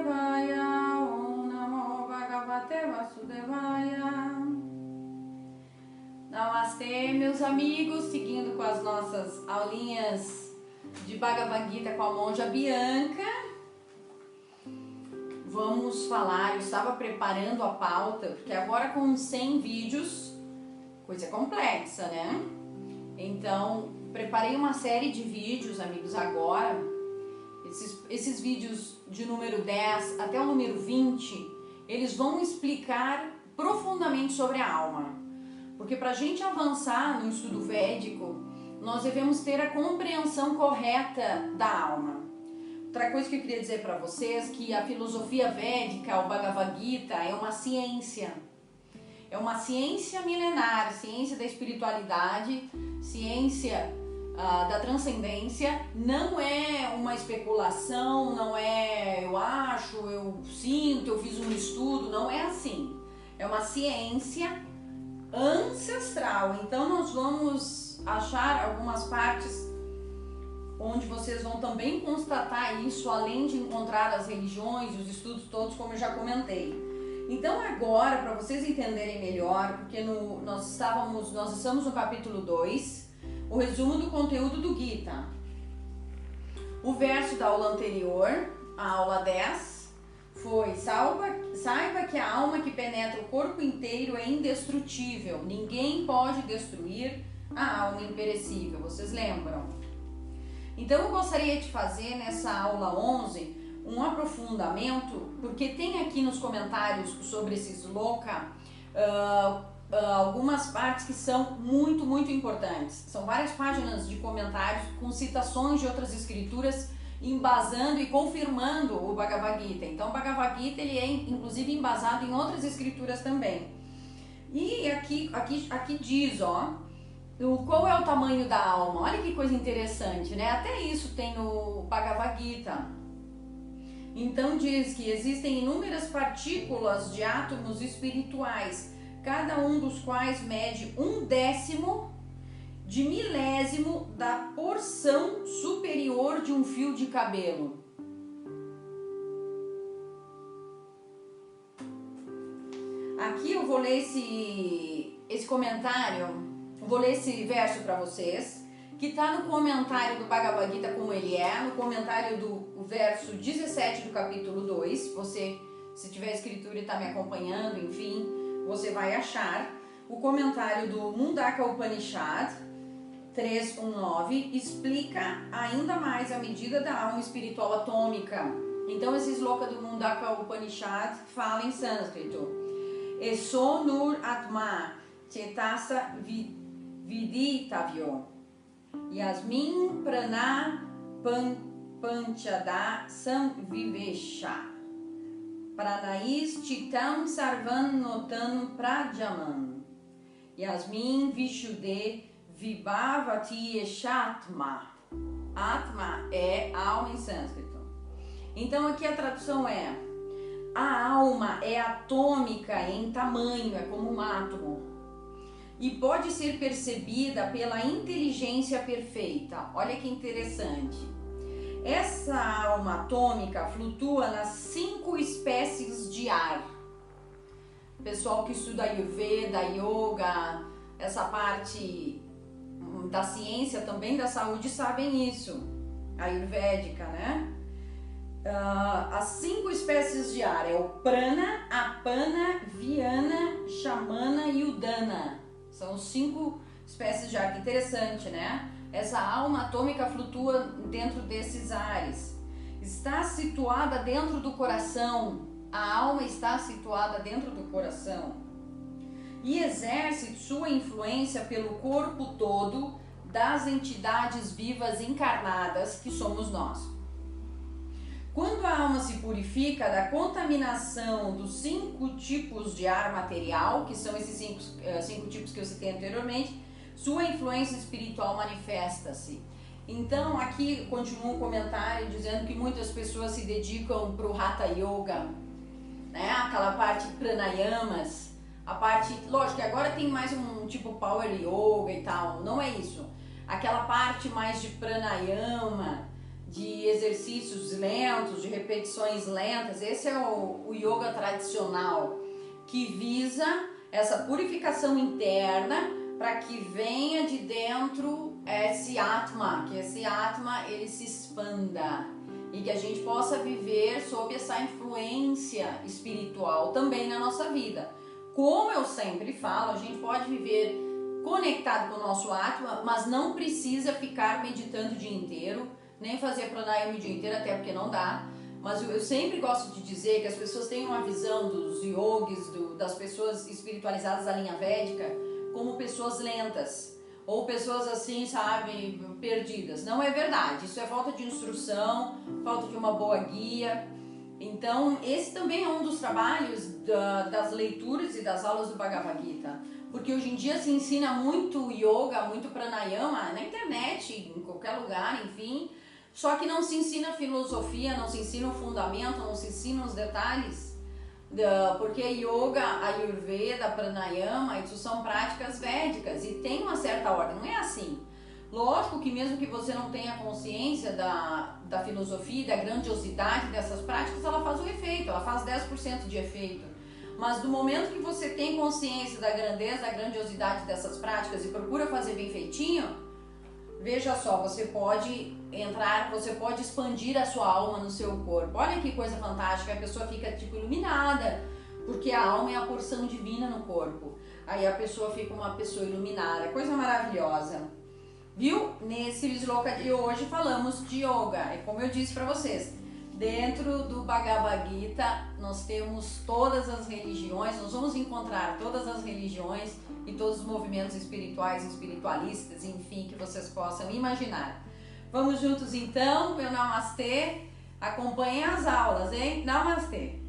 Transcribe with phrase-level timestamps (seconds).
[0.00, 4.32] Vasudevaya, Om Namo Bhagavate Vasudevaya.
[6.30, 10.56] Namastê, meus amigos, seguindo com as nossas aulinhas
[11.06, 13.24] de Bhagavad Gita com a monja Bianca.
[15.46, 20.32] Vamos falar, eu estava preparando a pauta, porque agora com 100 vídeos,
[21.04, 22.40] coisa complexa, né?
[23.18, 26.99] Então, preparei uma série de vídeos, amigos, agora.
[27.70, 31.48] Esses, esses vídeos de número 10 até o número 20,
[31.88, 35.14] eles vão explicar profundamente sobre a alma.
[35.76, 38.34] Porque para a gente avançar no estudo védico,
[38.80, 42.24] nós devemos ter a compreensão correta da alma.
[42.86, 47.14] Outra coisa que eu queria dizer para vocês que a filosofia védica, o Bhagavad Gita,
[47.14, 48.34] é uma ciência.
[49.30, 52.68] É uma ciência milenar, ciência da espiritualidade,
[53.00, 53.94] ciência
[54.40, 55.80] uh, da transcendência.
[55.94, 62.30] Não é uma especulação, não é eu acho, eu sinto, eu fiz um estudo, não
[62.30, 62.96] é assim.
[63.38, 64.64] É uma ciência
[65.32, 66.60] ancestral.
[66.62, 69.68] Então nós vamos achar algumas partes
[70.78, 75.92] onde vocês vão também constatar isso, além de encontrar as religiões os estudos todos, como
[75.92, 76.74] eu já comentei.
[77.28, 83.09] Então agora, para vocês entenderem melhor, porque no, nós estávamos, nós estamos no capítulo 2,
[83.50, 85.24] o resumo do conteúdo do Gita.
[86.84, 88.48] O verso da aula anterior,
[88.78, 89.92] a aula 10,
[90.34, 95.42] foi saiba que a alma que penetra o corpo inteiro é indestrutível.
[95.44, 98.78] Ninguém pode destruir a alma imperecível.
[98.80, 99.66] Vocês lembram?
[100.78, 107.10] Então eu gostaria de fazer nessa aula 11 um aprofundamento, porque tem aqui nos comentários
[107.22, 108.46] sobre esses louca
[108.94, 112.94] uh, uh, algumas partes que são muito, muito importantes.
[113.08, 116.90] São várias páginas de comentários com citações de outras escrituras
[117.22, 119.84] embasando e confirmando o Bhagavad Gita.
[119.84, 123.68] Então, o Bhagavad Gita ele é inclusive embasado em outras escrituras também.
[124.52, 126.74] E aqui, aqui, aqui diz, ó,
[127.38, 129.02] o, qual é o tamanho da alma?
[129.02, 130.50] Olha que coisa interessante, né?
[130.50, 132.86] Até isso tem no Bhagavad Gita.
[134.14, 141.24] Então diz que existem inúmeras partículas de átomos espirituais, cada um dos quais mede um
[141.24, 142.10] décimo
[142.86, 147.78] de milésimo da porção superior de um fio de cabelo.
[153.18, 156.28] Aqui eu vou ler esse, esse comentário,
[156.80, 158.64] vou ler esse verso para vocês,
[158.98, 164.08] que está no comentário do Bhagavad Gita como ele é, no comentário do verso 17
[164.08, 165.14] do capítulo 2.
[165.14, 165.58] Você,
[165.94, 168.39] se tiver escritura e está me acompanhando, enfim,
[168.70, 169.68] você vai achar.
[170.08, 172.52] O comentário do Mundaka Upanishad,
[173.34, 178.44] 319 explica ainda mais a medida da alma espiritual atômica.
[178.88, 182.48] Então, esse sloka do Mundaka Upanishad fala em sânscrito.
[183.20, 184.94] Eso nur atma
[185.28, 186.16] chetasa
[187.06, 188.24] viditavyo
[189.12, 190.88] yasmin prana
[191.22, 191.56] pan,
[192.00, 194.69] panchada samvivesha
[195.80, 199.82] pranais chitam sarvan notan prajaman
[200.58, 202.24] yasmin vishude
[202.60, 204.82] Vibhavati Eshatma.
[205.56, 207.80] Atma é alma em sânscrito.
[208.54, 209.96] Então aqui a tradução é:
[210.74, 214.82] a alma é atômica em tamanho, é como um átomo.
[215.78, 219.70] E pode ser percebida pela inteligência perfeita.
[219.74, 220.98] Olha que interessante.
[221.84, 226.62] Essa alma atômica flutua nas cinco espécies de ar.
[228.02, 230.64] Pessoal que estuda Ayurveda, Yoga,
[230.98, 232.22] essa parte
[233.10, 235.68] da ciência também da saúde sabem isso,
[236.18, 237.56] ayurvédica, né?
[238.44, 245.40] Uh, as cinco espécies de ar é o prana, apana, viana, chamana e udana.
[245.70, 247.52] São cinco espécies de ar.
[247.52, 248.70] Que interessante, né?
[248.92, 252.38] Essa alma atômica flutua dentro desses ares.
[252.80, 255.48] Está situada dentro do coração.
[255.70, 258.50] A alma está situada dentro do coração
[259.42, 266.88] e exerce sua influência pelo corpo todo das entidades vivas encarnadas que somos nós.
[268.34, 274.16] Quando a alma se purifica da contaminação dos cinco tipos de ar material, que são
[274.16, 276.60] esses cinco, eh, cinco tipos que eu citei anteriormente,
[277.02, 279.42] sua influência espiritual manifesta-se.
[279.88, 285.28] Então, aqui continua um comentário dizendo que muitas pessoas se dedicam para o Hatha Yoga,
[286.10, 286.30] né?
[286.30, 288.32] aquela parte pranayamas,
[288.66, 292.68] a parte, lógico que agora tem mais um tipo power yoga e tal, não é
[292.68, 293.08] isso.
[293.48, 296.06] Aquela parte mais de pranayama,
[296.46, 299.80] de exercícios lentos, de repetições lentas.
[299.80, 302.20] Esse é o, o yoga tradicional
[302.66, 303.46] que visa
[303.90, 311.04] essa purificação interna para que venha de dentro esse atma, que esse atma ele se
[311.04, 312.06] expanda
[312.52, 317.90] e que a gente possa viver sob essa influência espiritual também na nossa vida.
[318.34, 320.78] Como eu sempre falo, a gente pode viver
[321.24, 326.50] conectado com o nosso atma, mas não precisa ficar meditando o dia inteiro, nem fazer
[326.50, 328.28] pranayama o dia inteiro, até porque não dá.
[328.60, 332.74] Mas eu sempre gosto de dizer que as pessoas têm uma visão dos yogis, do,
[332.76, 339.84] das pessoas espiritualizadas da linha védica, como pessoas lentas ou pessoas assim, sabe, perdidas.
[339.84, 340.66] Não é verdade.
[340.66, 343.88] Isso é falta de instrução, falta de uma boa guia.
[344.40, 349.22] Então, esse também é um dos trabalhos da, das leituras e das aulas do Bhagavad
[349.22, 349.60] Gita.
[349.92, 355.24] Porque hoje em dia se ensina muito yoga, muito pranayama na internet, em qualquer lugar,
[355.24, 355.70] enfim.
[356.12, 359.94] Só que não se ensina filosofia, não se ensina o fundamento, não se ensina os
[359.94, 360.69] detalhes
[361.78, 367.56] porque yoga, ayurveda, pranayama, isso são práticas védicas e tem uma certa ordem, não é
[367.56, 368.00] assim.
[368.52, 374.24] Lógico que mesmo que você não tenha consciência da, da filosofia da grandiosidade dessas práticas,
[374.24, 376.64] ela faz o efeito, ela faz 10% de efeito.
[377.16, 381.86] Mas do momento que você tem consciência da grandeza, da grandiosidade dessas práticas e procura
[381.86, 383.09] fazer bem feitinho,
[383.82, 388.58] Veja só, você pode entrar, você pode expandir a sua alma no seu corpo.
[388.58, 391.42] Olha que coisa fantástica, a pessoa fica tipo iluminada,
[391.86, 394.18] porque a alma é a porção divina no corpo.
[394.46, 397.68] Aí a pessoa fica uma pessoa iluminada, coisa maravilhosa.
[398.36, 398.74] Viu?
[398.82, 401.38] Nesse Visloka de hoje falamos de yoga.
[401.38, 402.74] É como eu disse para vocês,
[403.20, 409.76] Dentro do Bhagavad Gita, nós temos todas as religiões, nós vamos encontrar todas as religiões
[410.06, 414.64] e todos os movimentos espirituais, espiritualistas, enfim, que vocês possam imaginar.
[415.12, 417.42] Vamos juntos então, meu Namastê.
[417.78, 419.44] Acompanhem as aulas, hein?
[419.44, 420.19] Namastê!